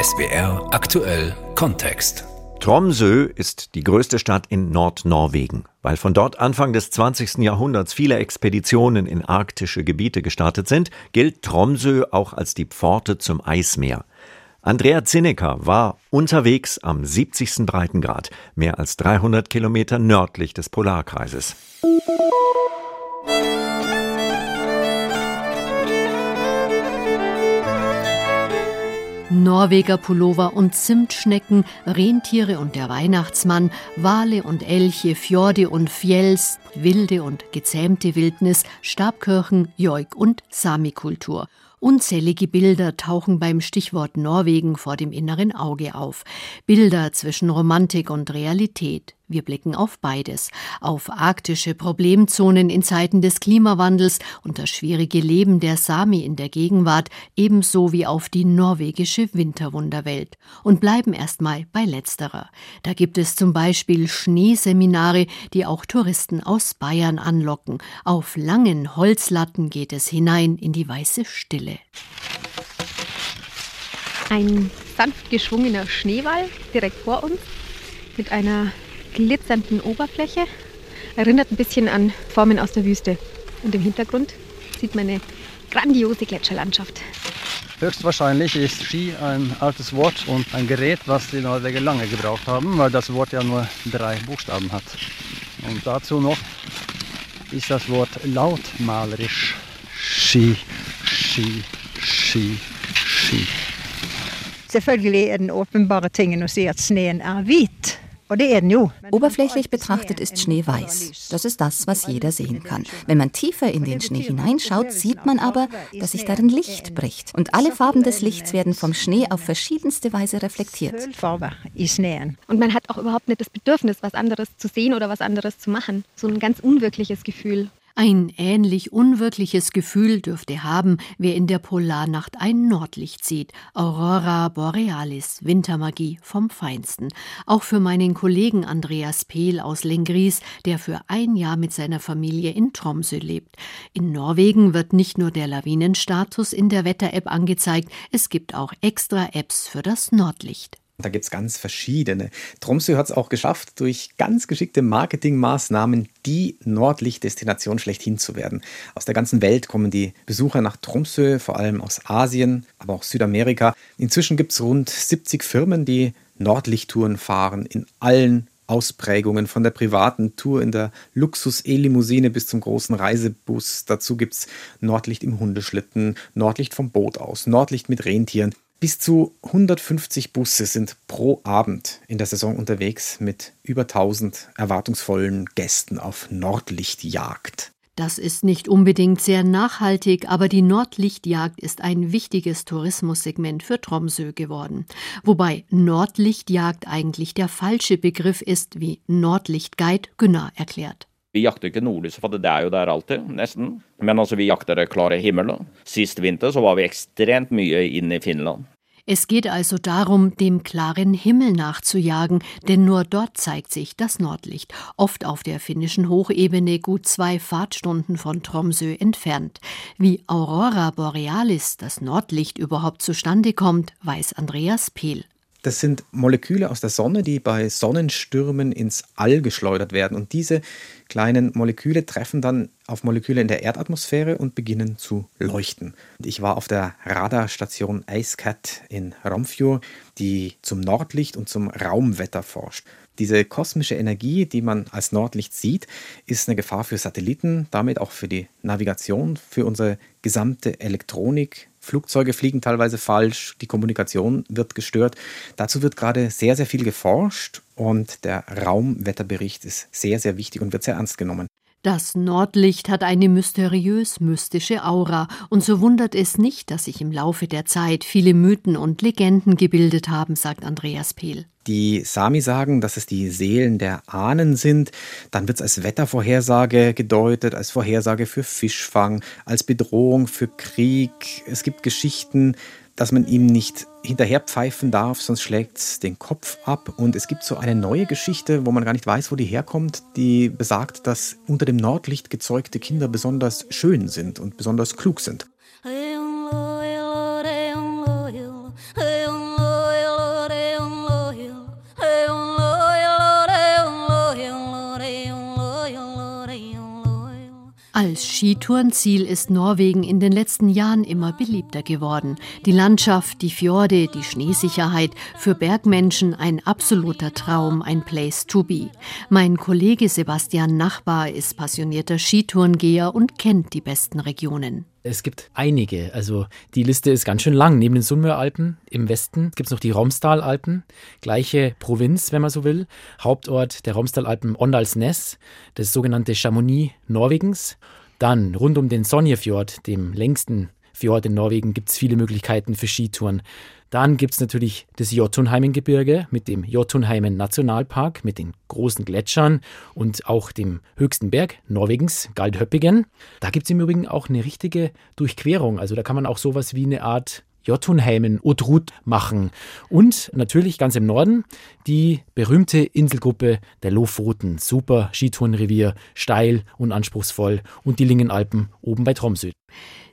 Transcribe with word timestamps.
SWR 0.00 0.68
aktuell 0.72 1.34
Kontext. 1.56 2.24
Tromsø 2.60 3.24
ist 3.34 3.74
die 3.74 3.82
größte 3.82 4.18
Stadt 4.18 4.46
in 4.48 4.70
Nordnorwegen. 4.70 5.64
Weil 5.82 5.96
von 5.96 6.14
dort 6.14 6.38
Anfang 6.38 6.72
des 6.72 6.90
20. 6.90 7.38
Jahrhunderts 7.38 7.92
viele 7.92 8.18
Expeditionen 8.18 9.06
in 9.06 9.24
arktische 9.24 9.82
Gebiete 9.82 10.22
gestartet 10.22 10.68
sind, 10.68 10.90
gilt 11.12 11.42
Tromsø 11.42 12.04
auch 12.12 12.34
als 12.34 12.54
die 12.54 12.66
Pforte 12.66 13.18
zum 13.18 13.44
Eismeer. 13.44 14.04
Andrea 14.60 15.04
Zinnecker 15.04 15.56
war 15.66 15.98
unterwegs 16.10 16.78
am 16.78 17.04
70. 17.04 17.66
Breitengrad, 17.66 18.30
mehr 18.54 18.78
als 18.78 18.96
300 18.96 19.50
Kilometer 19.50 19.98
nördlich 19.98 20.54
des 20.54 20.68
Polarkreises. 20.68 21.56
Norweger 29.42 29.96
Pullover 29.96 30.54
und 30.54 30.74
Zimtschnecken, 30.74 31.64
Rentiere 31.86 32.60
und 32.60 32.76
der 32.76 32.88
Weihnachtsmann, 32.88 33.70
Wale 33.96 34.42
und 34.44 34.62
Elche, 34.62 35.14
Fjorde 35.14 35.68
und 35.68 35.90
Fjells, 35.90 36.58
wilde 36.74 37.22
und 37.22 37.44
gezähmte 37.52 38.14
Wildnis, 38.14 38.62
Stabkirchen, 38.82 39.72
Joik 39.76 40.14
und 40.14 40.42
Samikultur. 40.50 41.48
Unzählige 41.80 42.46
Bilder 42.46 42.96
tauchen 42.96 43.40
beim 43.40 43.60
Stichwort 43.60 44.16
Norwegen 44.16 44.76
vor 44.76 44.96
dem 44.96 45.10
inneren 45.10 45.52
Auge 45.52 45.96
auf. 45.96 46.22
Bilder 46.64 47.12
zwischen 47.12 47.50
Romantik 47.50 48.08
und 48.08 48.32
Realität. 48.32 49.16
Wir 49.32 49.42
blicken 49.42 49.74
auf 49.74 49.98
beides, 49.98 50.50
auf 50.80 51.10
arktische 51.10 51.74
Problemzonen 51.74 52.70
in 52.70 52.82
Zeiten 52.82 53.22
des 53.22 53.40
Klimawandels 53.40 54.18
und 54.42 54.58
das 54.58 54.70
schwierige 54.70 55.20
Leben 55.20 55.60
der 55.60 55.76
Sami 55.76 56.20
in 56.20 56.36
der 56.36 56.48
Gegenwart, 56.48 57.08
ebenso 57.36 57.92
wie 57.92 58.06
auf 58.06 58.28
die 58.28 58.44
norwegische 58.44 59.28
Winterwunderwelt 59.32 60.36
und 60.62 60.80
bleiben 60.80 61.12
erstmal 61.12 61.66
bei 61.72 61.84
letzterer. 61.84 62.50
Da 62.82 62.92
gibt 62.92 63.18
es 63.18 63.34
zum 63.34 63.52
Beispiel 63.52 64.08
Schneeseminare, 64.08 65.26
die 65.54 65.66
auch 65.66 65.86
Touristen 65.86 66.42
aus 66.42 66.74
Bayern 66.74 67.18
anlocken. 67.18 67.78
Auf 68.04 68.36
langen 68.36 68.96
Holzlatten 68.96 69.70
geht 69.70 69.92
es 69.92 70.08
hinein 70.08 70.56
in 70.56 70.72
die 70.72 70.88
weiße 70.88 71.24
Stille. 71.24 71.78
Ein 74.30 74.70
sanft 74.96 75.30
geschwungener 75.30 75.86
Schneewall 75.86 76.48
direkt 76.72 76.96
vor 76.96 77.22
uns 77.22 77.38
mit 78.16 78.32
einer 78.32 78.72
glitzernden 79.14 79.80
Oberfläche. 79.80 80.44
Erinnert 81.16 81.50
ein 81.50 81.56
bisschen 81.56 81.88
an 81.88 82.12
Formen 82.28 82.58
aus 82.58 82.72
der 82.72 82.84
Wüste. 82.84 83.18
Und 83.62 83.74
im 83.74 83.82
Hintergrund 83.82 84.34
sieht 84.80 84.94
man 84.94 85.08
eine 85.08 85.20
grandiose 85.70 86.26
Gletscherlandschaft. 86.26 87.00
Höchstwahrscheinlich 87.80 88.54
ist 88.54 88.84
Ski 88.84 89.12
ein 89.20 89.56
altes 89.58 89.92
Wort 89.92 90.28
und 90.28 90.46
ein 90.54 90.68
Gerät, 90.68 91.00
was 91.06 91.30
die 91.30 91.40
Norweger 91.40 91.80
lange 91.80 92.06
gebraucht 92.06 92.46
haben, 92.46 92.78
weil 92.78 92.90
das 92.90 93.12
Wort 93.12 93.32
ja 93.32 93.42
nur 93.42 93.66
drei 93.90 94.16
Buchstaben 94.26 94.70
hat. 94.70 94.84
Und 95.68 95.84
dazu 95.84 96.20
noch 96.20 96.38
ist 97.50 97.70
das 97.70 97.88
Wort 97.88 98.10
lautmalerisch. 98.24 99.56
Ski, 100.00 100.56
Ski, 101.04 101.64
Ski, 102.00 102.58
Ski. 102.94 103.46
Selvfølgelig 104.68 105.28
er 105.28 105.38
den 105.38 105.50
åpenbare 105.50 106.08
tingen 106.08 106.46
å 106.46 106.48
si 106.48 106.64
at 106.70 106.80
sneen 106.80 107.20
er 107.20 107.42
hvit. 107.44 107.98
Oberflächlich 109.10 109.70
betrachtet 109.70 110.20
ist 110.20 110.38
Schnee 110.38 110.66
weiß. 110.66 111.28
Das 111.30 111.44
ist 111.44 111.60
das, 111.60 111.86
was 111.86 112.06
jeder 112.06 112.32
sehen 112.32 112.62
kann. 112.62 112.84
Wenn 113.06 113.18
man 113.18 113.32
tiefer 113.32 113.70
in 113.70 113.84
den 113.84 114.00
Schnee 114.00 114.22
hineinschaut, 114.22 114.92
sieht 114.92 115.26
man 115.26 115.38
aber, 115.38 115.68
dass 115.98 116.12
sich 116.12 116.24
darin 116.24 116.48
Licht 116.48 116.94
bricht. 116.94 117.34
Und 117.34 117.54
alle 117.54 117.72
Farben 117.72 118.02
des 118.02 118.20
Lichts 118.20 118.52
werden 118.52 118.74
vom 118.74 118.94
Schnee 118.94 119.26
auf 119.30 119.40
verschiedenste 119.40 120.12
Weise 120.12 120.42
reflektiert. 120.42 121.08
Und 121.22 122.58
man 122.60 122.74
hat 122.74 122.88
auch 122.88 122.98
überhaupt 122.98 123.28
nicht 123.28 123.40
das 123.40 123.50
Bedürfnis, 123.50 123.98
was 124.00 124.14
anderes 124.14 124.48
zu 124.56 124.68
sehen 124.68 124.94
oder 124.94 125.08
was 125.08 125.20
anderes 125.20 125.58
zu 125.58 125.70
machen. 125.70 126.04
So 126.16 126.28
ein 126.28 126.38
ganz 126.38 126.60
unwirkliches 126.60 127.24
Gefühl. 127.24 127.70
Ein 127.94 128.32
ähnlich 128.38 128.92
unwirkliches 128.92 129.70
Gefühl 129.70 130.22
dürfte 130.22 130.62
haben, 130.62 130.96
wer 131.18 131.34
in 131.34 131.46
der 131.46 131.58
Polarnacht 131.58 132.40
ein 132.40 132.66
Nordlicht 132.66 133.24
sieht. 133.24 133.52
Aurora 133.74 134.48
Borealis, 134.48 135.40
Wintermagie 135.42 136.18
vom 136.22 136.48
Feinsten. 136.48 137.08
Auch 137.44 137.62
für 137.62 137.80
meinen 137.80 138.14
Kollegen 138.14 138.64
Andreas 138.64 139.26
Pehl 139.26 139.60
aus 139.60 139.84
Lengries, 139.84 140.40
der 140.64 140.78
für 140.78 141.02
ein 141.08 141.36
Jahr 141.36 141.56
mit 141.56 141.72
seiner 141.72 142.00
Familie 142.00 142.52
in 142.52 142.72
Tromsø 142.72 143.18
lebt. 143.18 143.56
In 143.92 144.10
Norwegen 144.10 144.72
wird 144.72 144.94
nicht 144.94 145.18
nur 145.18 145.30
der 145.30 145.46
Lawinenstatus 145.46 146.54
in 146.54 146.70
der 146.70 146.86
Wetter-App 146.86 147.30
angezeigt, 147.30 147.92
es 148.10 148.30
gibt 148.30 148.54
auch 148.54 148.72
extra 148.80 149.28
Apps 149.32 149.68
für 149.68 149.82
das 149.82 150.12
Nordlicht. 150.12 150.81
Da 151.02 151.08
gibt 151.08 151.24
es 151.24 151.30
ganz 151.30 151.56
verschiedene. 151.56 152.30
Tromsø 152.60 152.96
hat 152.96 153.06
es 153.06 153.12
auch 153.12 153.28
geschafft, 153.28 153.80
durch 153.80 154.10
ganz 154.18 154.46
geschickte 154.46 154.82
Marketingmaßnahmen 154.82 156.08
die 156.26 156.56
Nordlichtdestination 156.64 157.78
schlechthin 157.78 158.18
zu 158.18 158.36
werden. 158.36 158.62
Aus 158.94 159.04
der 159.04 159.14
ganzen 159.14 159.42
Welt 159.42 159.68
kommen 159.68 159.90
die 159.90 160.14
Besucher 160.26 160.60
nach 160.60 160.76
Tromsø, 160.76 161.38
vor 161.38 161.58
allem 161.58 161.80
aus 161.80 162.00
Asien, 162.04 162.66
aber 162.78 162.94
auch 162.94 163.02
Südamerika. 163.02 163.74
Inzwischen 163.98 164.36
gibt 164.36 164.52
es 164.52 164.60
rund 164.60 164.88
70 164.88 165.44
Firmen, 165.44 165.84
die 165.84 166.14
Nordlichttouren 166.38 167.16
fahren 167.16 167.66
in 167.66 167.86
allen 168.00 168.48
Ausprägungen, 168.66 169.46
von 169.46 169.62
der 169.62 169.70
privaten 169.70 170.36
Tour 170.36 170.62
in 170.62 170.72
der 170.72 170.92
Luxus-E-Limousine 171.14 172.30
bis 172.30 172.46
zum 172.46 172.60
großen 172.60 172.94
Reisebus. 172.94 173.84
Dazu 173.84 174.16
gibt 174.16 174.34
es 174.34 174.46
Nordlicht 174.80 175.24
im 175.24 175.40
Hundeschlitten, 175.40 176.16
Nordlicht 176.34 176.74
vom 176.74 176.90
Boot 176.90 177.18
aus, 177.18 177.46
Nordlicht 177.46 177.88
mit 177.88 178.04
Rentieren. 178.04 178.54
Bis 178.82 178.98
zu 178.98 179.36
150 179.44 180.32
Busse 180.32 180.66
sind 180.66 180.96
pro 181.06 181.40
Abend 181.44 182.00
in 182.08 182.18
der 182.18 182.26
Saison 182.26 182.56
unterwegs 182.56 183.20
mit 183.20 183.52
über 183.62 183.82
1000 183.82 184.48
erwartungsvollen 184.56 185.46
Gästen 185.54 186.00
auf 186.00 186.32
Nordlichtjagd. 186.32 187.70
Das 187.94 188.18
ist 188.18 188.42
nicht 188.42 188.66
unbedingt 188.68 189.20
sehr 189.20 189.44
nachhaltig, 189.44 190.28
aber 190.28 190.48
die 190.48 190.62
Nordlichtjagd 190.62 191.60
ist 191.60 191.80
ein 191.80 192.10
wichtiges 192.10 192.64
Tourismussegment 192.64 193.62
für 193.62 193.80
Tromsø 193.80 194.32
geworden. 194.32 194.86
Wobei 195.22 195.64
Nordlichtjagd 195.70 196.88
eigentlich 196.88 197.34
der 197.34 197.46
falsche 197.46 197.98
Begriff 197.98 198.42
ist, 198.42 198.80
wie 198.80 198.98
Nordlichtguide 199.06 200.08
Gunnar 200.16 200.50
erklärt. 200.56 201.06
Vi 201.32 201.40
jakter 201.46 201.70
ikke 201.70 201.80
nordlys, 201.80 202.18
for 202.20 202.28
det 202.28 202.44
er 202.44 202.66
jo 202.66 202.70
der 202.70 202.90
alltid, 202.92 203.24
nesten. 203.32 203.78
Men 204.04 204.18
altså, 204.20 204.36
vi 204.36 204.50
jakter 204.50 204.84
klare 204.84 205.16
himmelen. 205.16 205.64
Sist 205.88 206.20
vinter 206.20 206.52
så 206.52 206.60
var 206.60 206.76
vi 206.76 206.84
ekstremt 206.84 207.54
mye 207.56 207.86
inn 207.88 208.12
i 208.12 208.20
Finland. 208.20 208.66
Es 209.04 209.26
geht 209.26 209.48
also 209.48 209.78
darum, 209.78 210.36
dem 210.36 210.62
klaren 210.62 211.12
Himmel 211.12 211.52
nachzujagen, 211.52 212.38
denn 212.68 212.84
nur 212.84 213.02
dort 213.02 213.36
zeigt 213.36 213.72
sich 213.72 213.96
das 213.96 214.20
Nordlicht, 214.20 214.72
oft 214.96 215.24
auf 215.24 215.42
der 215.42 215.58
finnischen 215.58 216.08
Hochebene 216.08 216.78
gut 216.78 217.06
zwei 217.06 217.40
Fahrtstunden 217.40 218.16
von 218.16 218.44
Tromsø 218.44 218.94
entfernt. 218.94 219.60
Wie 219.98 220.22
Aurora 220.28 220.92
Borealis, 220.92 221.76
das 221.78 222.00
Nordlicht, 222.00 222.58
überhaupt 222.58 223.02
zustande 223.02 223.54
kommt, 223.54 223.92
weiß 224.02 224.34
Andreas 224.34 224.92
Pehl. 224.92 225.24
Das 225.62 225.78
sind 225.78 226.02
Moleküle 226.10 226.70
aus 226.70 226.80
der 226.80 226.90
Sonne, 226.90 227.22
die 227.22 227.38
bei 227.38 227.68
Sonnenstürmen 227.68 228.72
ins 228.72 229.04
All 229.14 229.42
geschleudert 229.42 229.92
werden. 229.92 230.16
Und 230.16 230.32
diese 230.32 230.60
kleinen 231.08 231.52
Moleküle 231.54 232.04
treffen 232.04 232.42
dann 232.42 232.68
auf 232.88 233.04
Moleküle 233.04 233.40
in 233.40 233.46
der 233.46 233.62
Erdatmosphäre 233.62 234.38
und 234.38 234.56
beginnen 234.56 234.98
zu 234.98 235.28
leuchten. 235.38 235.94
Ich 236.18 236.42
war 236.42 236.56
auf 236.56 236.66
der 236.66 236.96
Radarstation 237.04 238.04
IceCat 238.10 238.82
in 238.88 239.14
Romfjord, 239.24 239.84
die 240.18 240.54
zum 240.62 240.80
Nordlicht 240.80 241.36
und 241.36 241.48
zum 241.48 241.70
Raumwetter 241.70 242.42
forscht. 242.42 242.84
Diese 243.20 243.44
kosmische 243.44 243.94
Energie, 243.94 244.46
die 244.46 244.62
man 244.62 244.86
als 244.90 245.12
Nordlicht 245.12 245.54
sieht, 245.54 245.86
ist 246.26 246.48
eine 246.48 246.56
Gefahr 246.56 246.82
für 246.82 246.98
Satelliten, 246.98 247.68
damit 247.70 248.00
auch 248.00 248.10
für 248.10 248.26
die 248.26 248.48
Navigation, 248.62 249.36
für 249.36 249.66
unsere 249.66 249.98
gesamte 250.22 250.80
Elektronik, 250.80 251.68
Flugzeuge 251.82 252.32
fliegen 252.32 252.60
teilweise 252.60 252.96
falsch, 252.96 253.56
die 253.60 253.66
Kommunikation 253.66 254.44
wird 254.48 254.76
gestört. 254.76 255.16
Dazu 255.56 255.82
wird 255.82 255.96
gerade 255.96 256.30
sehr, 256.30 256.54
sehr 256.54 256.66
viel 256.66 256.84
geforscht 256.84 257.62
und 257.74 258.24
der 258.24 258.44
Raumwetterbericht 258.64 259.64
ist 259.64 259.88
sehr, 259.90 260.20
sehr 260.20 260.36
wichtig 260.36 260.62
und 260.62 260.72
wird 260.72 260.84
sehr 260.84 260.94
ernst 260.94 261.18
genommen. 261.18 261.48
Das 261.82 262.14
Nordlicht 262.14 262.88
hat 262.88 263.02
eine 263.02 263.28
mysteriös-mystische 263.28 264.84
Aura, 264.84 265.26
und 265.50 265.64
so 265.64 265.80
wundert 265.80 266.14
es 266.14 266.38
nicht, 266.38 266.70
dass 266.70 266.84
sich 266.84 267.00
im 267.00 267.10
Laufe 267.10 267.48
der 267.48 267.64
Zeit 267.64 268.04
viele 268.04 268.34
Mythen 268.34 268.76
und 268.76 269.02
Legenden 269.02 269.56
gebildet 269.56 270.08
haben, 270.08 270.36
sagt 270.36 270.64
Andreas 270.64 271.12
Pehl. 271.12 271.46
Die 271.66 272.02
Sami 272.04 272.40
sagen, 272.40 272.80
dass 272.80 272.96
es 272.96 273.06
die 273.06 273.30
Seelen 273.30 273.78
der 273.78 274.02
Ahnen 274.06 274.56
sind. 274.56 274.90
Dann 275.30 275.46
wird 275.48 275.58
es 275.58 275.62
als 275.62 275.82
Wettervorhersage 275.82 276.94
gedeutet, 276.94 277.54
als 277.54 277.70
Vorhersage 277.70 278.26
für 278.26 278.42
Fischfang, 278.42 279.22
als 279.44 279.62
Bedrohung 279.62 280.26
für 280.26 280.48
Krieg. 280.48 281.42
Es 281.46 281.62
gibt 281.62 281.82
Geschichten, 281.82 282.56
dass 282.96 283.12
man 283.12 283.26
ihm 283.26 283.46
nicht 283.46 283.86
hinterherpfeifen 284.04 284.90
darf, 284.90 285.20
sonst 285.20 285.42
schlägt 285.42 285.78
es 285.78 286.00
den 286.00 286.18
Kopf 286.18 286.58
ab. 286.64 286.94
Und 286.98 287.16
es 287.16 287.26
gibt 287.26 287.42
so 287.42 287.56
eine 287.56 287.74
neue 287.74 288.06
Geschichte, 288.06 288.66
wo 288.66 288.72
man 288.72 288.84
gar 288.84 288.92
nicht 288.92 289.06
weiß, 289.06 289.32
wo 289.32 289.36
die 289.36 289.44
herkommt, 289.44 290.02
die 290.16 290.48
besagt, 290.48 291.06
dass 291.06 291.36
unter 291.46 291.64
dem 291.64 291.76
Nordlicht 291.76 292.30
gezeugte 292.30 292.78
Kinder 292.80 293.08
besonders 293.08 293.66
schön 293.70 294.08
sind 294.08 294.40
und 294.40 294.56
besonders 294.56 294.96
klug 294.96 295.20
sind. 295.20 295.46
Skitourenziel 308.42 309.24
ist 309.24 309.50
Norwegen 309.50 310.02
in 310.02 310.18
den 310.18 310.32
letzten 310.32 310.68
Jahren 310.68 311.04
immer 311.04 311.32
beliebter 311.32 311.84
geworden. 311.84 312.34
Die 312.66 312.72
Landschaft, 312.72 313.40
die 313.40 313.50
Fjorde, 313.50 314.08
die 314.08 314.24
Schneesicherheit, 314.24 315.12
für 315.38 315.54
Bergmenschen 315.54 316.34
ein 316.34 316.58
absoluter 316.66 317.32
Traum, 317.34 317.82
ein 317.82 318.04
Place 318.04 318.48
to 318.48 318.64
be. 318.64 318.90
Mein 319.28 319.58
Kollege 319.58 320.08
Sebastian 320.08 320.76
Nachbar 320.76 321.28
ist 321.28 321.56
passionierter 321.56 322.18
Skitourengeher 322.18 323.14
und 323.14 323.38
kennt 323.38 323.74
die 323.74 323.80
besten 323.80 324.18
Regionen. 324.18 324.86
Es 325.04 325.22
gibt 325.22 325.48
einige. 325.54 326.12
Also 326.12 326.46
die 326.74 326.82
Liste 326.82 327.12
ist 327.12 327.24
ganz 327.24 327.42
schön 327.42 327.54
lang. 327.54 327.78
Neben 327.78 327.94
den 327.94 328.02
Sunnmöralpen 328.02 328.76
im 328.90 329.08
Westen 329.08 329.52
gibt 329.54 329.68
es 329.68 329.70
noch 329.70 329.78
die 329.78 329.92
Romsdalalpen. 329.92 330.82
Gleiche 331.20 331.76
Provinz, 331.78 332.32
wenn 332.32 332.42
man 332.42 332.50
so 332.50 332.64
will. 332.64 332.88
Hauptort 333.20 333.86
der 333.86 333.94
Romsdalalpen 333.94 334.56
Ondalsnes, 334.56 335.38
das 335.74 335.92
sogenannte 335.92 336.34
Chamonix 336.34 336.92
Norwegens. 337.06 337.78
Dann 338.22 338.54
rund 338.54 338.78
um 338.78 338.88
den 338.88 339.02
Sonjefjord, 339.02 339.84
dem 339.88 340.12
längsten 340.12 340.68
Fjord 340.92 341.26
in 341.26 341.34
Norwegen, 341.34 341.74
gibt 341.74 341.88
es 341.88 341.98
viele 341.98 342.14
Möglichkeiten 342.14 342.76
für 342.76 342.86
Skitouren. 342.86 343.42
Dann 343.90 344.16
gibt 344.16 344.34
es 344.34 344.40
natürlich 344.40 344.86
das 344.94 345.10
Jotunheimengebirge 345.10 346.28
mit 346.30 346.46
dem 346.46 346.62
Jotunheimen 346.62 347.36
Nationalpark, 347.36 348.24
mit 348.24 348.38
den 348.38 348.52
großen 348.68 349.04
Gletschern 349.04 349.60
und 349.94 350.28
auch 350.28 350.52
dem 350.52 350.82
höchsten 350.94 351.30
Berg 351.30 351.56
Norwegens, 351.66 352.28
Galdhöppigen. 352.36 353.06
Da 353.40 353.50
gibt 353.50 353.66
es 353.66 353.70
im 353.70 353.80
Übrigen 353.80 354.06
auch 354.06 354.28
eine 354.28 354.44
richtige 354.44 354.92
Durchquerung. 355.16 355.80
Also 355.80 355.96
da 355.96 356.04
kann 356.04 356.14
man 356.14 356.26
auch 356.26 356.38
sowas 356.38 356.74
wie 356.74 356.86
eine 356.86 357.02
Art 357.02 357.42
Jotunheimen, 357.64 358.40
Odrut 358.40 358.90
machen. 359.04 359.50
Und 359.88 360.30
natürlich 360.34 360.78
ganz 360.78 360.96
im 360.96 361.06
Norden 361.06 361.44
die 361.86 362.20
berühmte 362.34 362.78
Inselgruppe 362.78 363.58
der 363.82 363.90
Lofoten. 363.90 364.58
Super 364.58 365.10
Skitourenrevier, 365.12 365.94
steil 366.14 366.64
und 366.78 366.92
anspruchsvoll. 366.92 367.62
Und 367.84 367.98
die 367.98 368.04
Lingenalpen 368.04 368.68
oben 368.80 369.04
bei 369.04 369.14
Tromsø. 369.14 369.50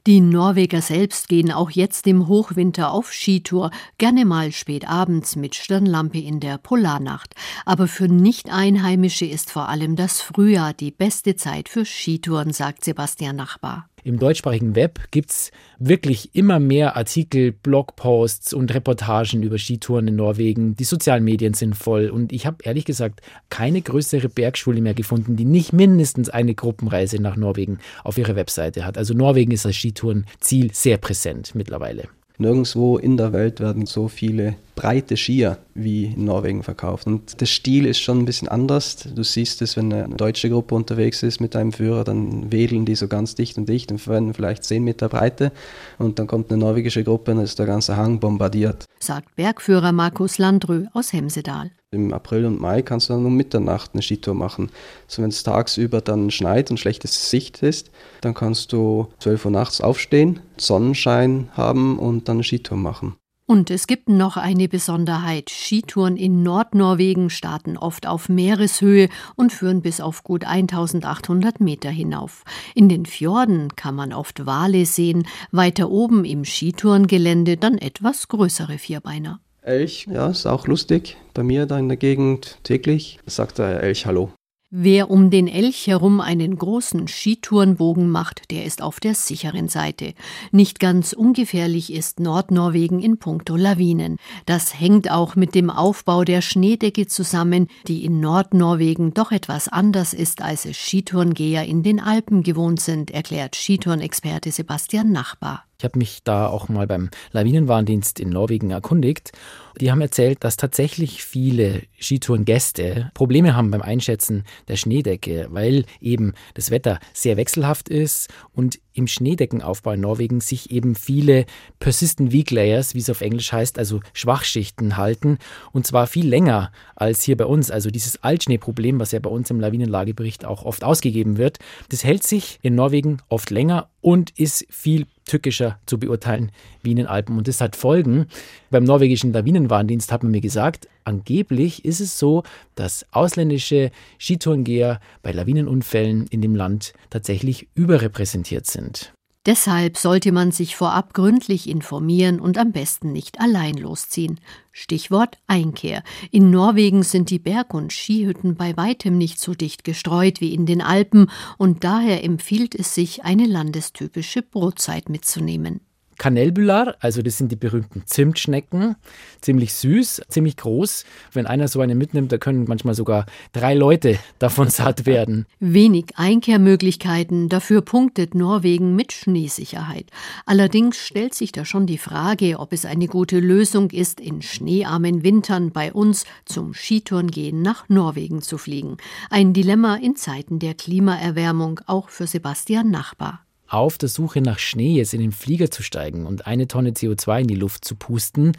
Die 0.07 0.21
Norweger 0.21 0.81
selbst 0.81 1.27
gehen 1.27 1.51
auch 1.51 1.71
jetzt 1.71 2.07
im 2.07 2.27
Hochwinter 2.27 2.91
auf 2.91 3.11
Skitour, 3.11 3.69
gerne 3.97 4.23
mal 4.25 4.51
spät 4.51 4.87
abends 4.87 5.35
mit 5.35 5.55
Stirnlampe 5.55 6.19
in 6.19 6.39
der 6.39 6.57
Polarnacht. 6.57 7.35
Aber 7.65 7.87
für 7.87 8.07
Nicht-Einheimische 8.07 9.25
ist 9.25 9.51
vor 9.51 9.67
allem 9.67 9.95
das 9.95 10.21
Frühjahr 10.21 10.73
die 10.73 10.91
beste 10.91 11.35
Zeit 11.35 11.67
für 11.67 11.85
Skitouren, 11.85 12.53
sagt 12.53 12.85
Sebastian 12.85 13.35
Nachbar. 13.35 13.88
Im 14.03 14.19
deutschsprachigen 14.19 14.75
Web 14.75 14.99
gibt 15.11 15.31
es 15.31 15.51
wirklich 15.77 16.35
immer 16.35 16.59
mehr 16.59 16.95
Artikel, 16.95 17.51
Blogposts 17.51 18.53
und 18.53 18.73
Reportagen 18.73 19.43
über 19.43 19.57
Skitouren 19.57 20.07
in 20.07 20.15
Norwegen. 20.15 20.75
Die 20.75 20.83
sozialen 20.83 21.23
Medien 21.23 21.53
sind 21.53 21.75
voll 21.75 22.09
und 22.09 22.31
ich 22.31 22.45
habe 22.45 22.57
ehrlich 22.63 22.85
gesagt 22.85 23.21
keine 23.49 23.81
größere 23.81 24.29
Bergschule 24.29 24.81
mehr 24.81 24.93
gefunden, 24.93 25.35
die 25.35 25.45
nicht 25.45 25.73
mindestens 25.73 26.29
eine 26.29 26.55
Gruppenreise 26.55 27.21
nach 27.21 27.35
Norwegen 27.35 27.79
auf 28.03 28.17
ihrer 28.17 28.35
Webseite 28.35 28.85
hat. 28.85 28.97
Also 28.97 29.13
Norwegen 29.13 29.51
ist 29.51 29.65
als 29.65 29.75
Skitourenziel 29.75 30.73
sehr 30.73 30.97
präsent 30.97 31.55
mittlerweile. 31.55 32.05
Nirgendwo 32.37 32.97
in 32.97 33.17
der 33.17 33.33
Welt 33.33 33.59
werden 33.59 33.85
so 33.85 34.07
viele 34.07 34.55
breite 34.79 35.17
Skier 35.17 35.57
wie 35.73 36.05
in 36.05 36.23
Norwegen 36.23 36.63
verkauft. 36.63 37.05
Und 37.05 37.41
der 37.41 37.45
Stil 37.45 37.85
ist 37.85 37.99
schon 37.99 38.19
ein 38.19 38.25
bisschen 38.25 38.47
anders. 38.47 38.95
Du 39.13 39.23
siehst 39.23 39.61
es, 39.61 39.75
wenn 39.75 39.91
eine 39.91 40.15
deutsche 40.15 40.49
Gruppe 40.49 40.73
unterwegs 40.73 41.21
ist 41.21 41.41
mit 41.41 41.55
einem 41.55 41.73
Führer, 41.73 42.05
dann 42.05 42.49
wedeln 42.51 42.85
die 42.85 42.95
so 42.95 43.09
ganz 43.09 43.35
dicht 43.35 43.57
und 43.57 43.67
dicht 43.67 43.91
und 43.91 43.99
verwenden 43.99 44.33
vielleicht 44.33 44.63
10 44.63 44.83
Meter 44.83 45.09
Breite. 45.09 45.51
Und 45.97 46.17
dann 46.17 46.27
kommt 46.27 46.49
eine 46.49 46.59
norwegische 46.59 47.03
Gruppe 47.03 47.31
und 47.31 47.39
ist 47.39 47.59
der 47.59 47.65
ganze 47.65 47.97
Hang 47.97 48.21
bombardiert. 48.21 48.85
Sagt 48.99 49.35
Bergführer 49.35 49.91
Markus 49.91 50.37
Landrö 50.37 50.85
aus 50.93 51.11
Hemsedal. 51.11 51.71
Im 51.91 52.13
April 52.13 52.45
und 52.45 52.61
Mai 52.61 52.81
kannst 52.83 53.09
du 53.09 53.13
dann 53.13 53.25
um 53.25 53.35
Mitternacht 53.35 53.91
eine 53.93 54.03
Skitour 54.03 54.35
machen. 54.35 54.69
So 55.07 55.23
wenn 55.23 55.29
es 55.29 55.43
tagsüber 55.43 56.01
dann 56.01 56.29
schneit 56.29 56.69
und 56.69 56.79
schlechte 56.79 57.07
Sicht 57.07 57.63
ist, 57.63 57.89
dann 58.21 58.35
kannst 58.35 58.71
du 58.71 59.07
12 59.19 59.45
Uhr 59.45 59.51
nachts 59.51 59.81
aufstehen, 59.81 60.39
Sonnenschein 60.57 61.49
haben 61.53 61.97
und 61.97 62.29
dann 62.29 62.37
eine 62.37 62.43
Skitour 62.43 62.77
machen. 62.77 63.15
Und 63.49 63.71
es 63.71 63.87
gibt 63.87 64.09
noch 64.09 64.37
eine 64.37 64.69
Besonderheit. 64.69 65.49
Skitouren 65.49 66.17
in 66.17 66.43
Nordnorwegen 66.43 67.31
starten 67.31 67.77
oft 67.77 68.05
auf 68.05 68.29
Meereshöhe 68.29 69.09
und 69.35 69.51
führen 69.51 69.81
bis 69.81 70.01
auf 70.01 70.21
gut 70.21 70.45
1800 70.45 71.59
Meter 71.59 71.89
hinauf. 71.89 72.43
In 72.75 72.89
den 72.89 73.07
Fjorden 73.07 73.75
kann 73.75 73.95
man 73.95 74.13
oft 74.13 74.45
Wale 74.45 74.85
sehen, 74.85 75.25
weiter 75.51 75.89
oben 75.89 76.25
im 76.25 76.45
Skitourengelände 76.45 77.57
dann 77.57 77.79
etwas 77.79 78.27
größere 78.27 78.77
Vierbeiner. 78.77 79.39
Elch, 79.63 80.05
ja, 80.07 80.27
ist 80.27 80.45
auch 80.45 80.67
lustig. 80.67 81.17
Bei 81.33 81.41
mir 81.41 81.65
da 81.65 81.79
in 81.79 81.87
der 81.87 81.97
Gegend 81.97 82.59
täglich 82.61 83.17
sagt 83.25 83.57
der 83.57 83.81
Elch 83.81 84.05
Hallo. 84.05 84.29
Wer 84.71 85.09
um 85.09 85.31
den 85.31 85.47
Elch 85.47 85.87
herum 85.87 86.21
einen 86.21 86.55
großen 86.55 87.07
Skitourenbogen 87.07 88.07
macht, 88.07 88.51
der 88.51 88.65
ist 88.65 88.83
auf 88.83 88.99
der 88.99 89.15
sicheren 89.15 89.67
Seite. 89.67 90.13
Nicht 90.51 90.79
ganz 90.79 91.13
ungefährlich 91.13 91.91
ist 91.91 92.19
Nordnorwegen 92.19 92.99
in 92.99 93.17
puncto 93.17 93.55
Lawinen. 93.55 94.17
Das 94.45 94.79
hängt 94.79 95.09
auch 95.09 95.35
mit 95.35 95.55
dem 95.55 95.71
Aufbau 95.71 96.23
der 96.23 96.43
Schneedecke 96.43 97.07
zusammen, 97.07 97.67
die 97.87 98.05
in 98.05 98.19
Nordnorwegen 98.19 99.15
doch 99.15 99.31
etwas 99.31 99.69
anders 99.69 100.13
ist, 100.13 100.43
als 100.43 100.65
es 100.65 100.77
Skitourengeher 100.77 101.65
in 101.65 101.81
den 101.81 101.99
Alpen 101.99 102.43
gewohnt 102.43 102.79
sind, 102.79 103.09
erklärt 103.09 103.55
Skitourenexperte 103.55 104.51
Sebastian 104.51 105.11
Nachbar. 105.11 105.63
Ich 105.79 105.85
habe 105.85 105.97
mich 105.97 106.23
da 106.25 106.47
auch 106.47 106.67
mal 106.67 106.85
beim 106.85 107.09
Lawinenwarndienst 107.31 108.19
in 108.19 108.29
Norwegen 108.29 108.69
erkundigt. 108.69 109.31
Die 109.79 109.91
haben 109.91 110.01
erzählt, 110.01 110.43
dass 110.43 110.57
tatsächlich 110.57 111.23
viele 111.23 111.83
Skitourengäste 111.99 113.11
Probleme 113.13 113.55
haben 113.55 113.71
beim 113.71 113.81
Einschätzen 113.81 114.43
der 114.67 114.75
Schneedecke, 114.75 115.47
weil 115.49 115.85
eben 116.01 116.33
das 116.53 116.71
Wetter 116.71 116.99
sehr 117.13 117.37
wechselhaft 117.37 117.89
ist 117.89 118.29
und 118.53 118.79
im 118.93 119.07
Schneedeckenaufbau 119.07 119.93
in 119.93 120.01
Norwegen 120.01 120.41
sich 120.41 120.71
eben 120.71 120.95
viele 120.95 121.45
Persistent 121.79 122.31
Weak 122.31 122.51
Layers, 122.51 122.95
wie 122.95 122.99
es 122.99 123.09
auf 123.09 123.21
Englisch 123.21 123.53
heißt, 123.53 123.79
also 123.79 124.01
Schwachschichten 124.13 124.97
halten 124.97 125.37
und 125.71 125.87
zwar 125.87 126.07
viel 126.07 126.27
länger 126.27 126.71
als 126.95 127.23
hier 127.23 127.37
bei 127.37 127.45
uns. 127.45 127.71
Also 127.71 127.89
dieses 127.91 128.23
Altschneeproblem, 128.23 128.99
was 128.99 129.11
ja 129.11 129.19
bei 129.19 129.29
uns 129.29 129.49
im 129.49 129.59
Lawinenlagebericht 129.59 130.45
auch 130.45 130.63
oft 130.63 130.83
ausgegeben 130.83 131.37
wird, 131.37 131.59
das 131.89 132.03
hält 132.03 132.23
sich 132.23 132.59
in 132.61 132.75
Norwegen 132.75 133.21
oft 133.29 133.49
länger 133.51 133.89
und 134.01 134.31
ist 134.37 134.65
viel 134.69 135.05
tückischer 135.25 135.79
zu 135.85 135.99
beurteilen 135.99 136.51
wie 136.81 136.91
in 136.91 136.97
den 136.97 137.07
Alpen. 137.07 137.37
Und 137.37 137.47
das 137.47 137.61
hat 137.61 137.75
Folgen. 137.75 138.27
Beim 138.71 138.83
norwegischen 138.83 139.31
Lawinenwarndienst 139.59 140.11
hat 140.11 140.23
man 140.23 140.31
mir 140.31 140.41
gesagt, 140.41 140.87
angeblich 141.03 141.83
ist 141.83 141.99
es 141.99 142.17
so, 142.17 142.43
dass 142.75 143.05
ausländische 143.11 143.91
Skitourengeher 144.17 144.99
bei 145.21 145.31
Lawinenunfällen 145.31 146.27
in 146.27 146.41
dem 146.41 146.55
Land 146.55 146.93
tatsächlich 147.09 147.67
überrepräsentiert 147.75 148.65
sind. 148.65 149.13
Deshalb 149.45 149.97
sollte 149.97 150.31
man 150.31 150.51
sich 150.51 150.75
vorab 150.75 151.13
gründlich 151.13 151.69
informieren 151.69 152.39
und 152.39 152.57
am 152.57 152.71
besten 152.71 153.11
nicht 153.13 153.39
allein 153.39 153.75
losziehen. 153.77 154.39
Stichwort 154.71 155.37
Einkehr. 155.47 156.03
In 156.29 156.51
Norwegen 156.51 157.03
sind 157.03 157.29
die 157.29 157.39
Berg- 157.39 157.73
und 157.73 157.91
Skihütten 157.91 158.55
bei 158.55 158.75
weitem 158.77 159.17
nicht 159.17 159.39
so 159.39 159.53
dicht 159.53 159.83
gestreut 159.83 160.41
wie 160.41 160.53
in 160.53 160.65
den 160.65 160.81
Alpen 160.81 161.31
und 161.57 161.83
daher 161.83 162.23
empfiehlt 162.23 162.75
es 162.75 162.93
sich, 162.93 163.23
eine 163.23 163.45
landestypische 163.45 164.41
Brotzeit 164.41 165.09
mitzunehmen. 165.09 165.81
Kanelbülar, 166.19 166.95
also 166.99 167.23
das 167.23 167.39
sind 167.39 167.51
die 167.51 167.55
berühmten 167.55 168.03
Zimtschnecken, 168.05 168.95
ziemlich 169.41 169.73
süß, 169.73 170.21
ziemlich 170.27 170.57
groß. 170.57 171.05
Wenn 171.33 171.47
einer 171.47 171.67
so 171.67 171.81
eine 171.81 171.95
mitnimmt, 171.95 172.31
da 172.31 172.37
können 172.37 172.65
manchmal 172.67 172.93
sogar 172.93 173.25
drei 173.53 173.73
Leute 173.73 174.19
davon 174.37 174.69
satt 174.69 175.07
werden. 175.07 175.47
Wenig 175.59 176.11
Einkehrmöglichkeiten, 176.15 177.49
dafür 177.49 177.81
punktet 177.81 178.35
Norwegen 178.35 178.95
mit 178.95 179.13
Schneesicherheit. 179.13 180.05
Allerdings 180.45 180.97
stellt 180.97 181.33
sich 181.33 181.51
da 181.51 181.65
schon 181.65 181.87
die 181.87 181.97
Frage, 181.97 182.59
ob 182.59 182.73
es 182.73 182.85
eine 182.85 183.07
gute 183.07 183.39
Lösung 183.39 183.89
ist, 183.89 184.19
in 184.19 184.41
schneearmen 184.41 185.23
Wintern 185.23 185.71
bei 185.71 185.91
uns 185.91 186.25
zum 186.45 186.73
Skitourengehen 186.73 187.61
nach 187.61 187.89
Norwegen 187.89 188.41
zu 188.41 188.57
fliegen. 188.57 188.97
Ein 189.29 189.53
Dilemma 189.53 189.95
in 189.95 190.15
Zeiten 190.15 190.59
der 190.59 190.73
Klimaerwärmung, 190.73 191.79
auch 191.87 192.09
für 192.09 192.27
Sebastian 192.27 192.91
Nachbar 192.91 193.45
auf 193.69 193.97
der 193.97 194.09
Suche 194.09 194.41
nach 194.41 194.59
Schnee 194.59 194.93
jetzt 194.93 195.13
in 195.13 195.21
den 195.21 195.31
Flieger 195.31 195.71
zu 195.71 195.83
steigen 195.83 196.25
und 196.25 196.47
eine 196.47 196.67
Tonne 196.67 196.91
CO2 196.91 197.41
in 197.41 197.47
die 197.47 197.55
Luft 197.55 197.85
zu 197.85 197.95
pusten, 197.95 198.53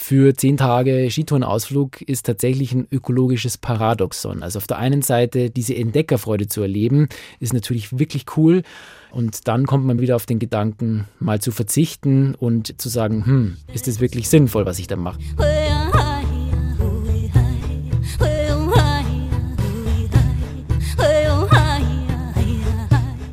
für 0.00 0.32
zehn 0.32 0.56
Tage 0.56 1.10
Skitourenausflug 1.10 2.02
ist 2.02 2.24
tatsächlich 2.24 2.72
ein 2.72 2.86
ökologisches 2.90 3.58
Paradoxon. 3.58 4.44
Also 4.44 4.58
auf 4.58 4.68
der 4.68 4.78
einen 4.78 5.02
Seite 5.02 5.50
diese 5.50 5.74
Entdeckerfreude 5.74 6.46
zu 6.46 6.62
erleben, 6.62 7.08
ist 7.40 7.52
natürlich 7.52 7.98
wirklich 7.98 8.24
cool. 8.36 8.62
Und 9.10 9.48
dann 9.48 9.66
kommt 9.66 9.84
man 9.84 9.98
wieder 9.98 10.14
auf 10.14 10.24
den 10.24 10.38
Gedanken, 10.38 11.08
mal 11.18 11.40
zu 11.40 11.50
verzichten 11.50 12.36
und 12.36 12.80
zu 12.80 12.88
sagen, 12.88 13.26
hm, 13.26 13.56
ist 13.74 13.88
es 13.88 13.98
wirklich 13.98 14.28
sinnvoll, 14.28 14.66
was 14.66 14.78
ich 14.78 14.86
da 14.86 14.94
mache? 14.94 15.18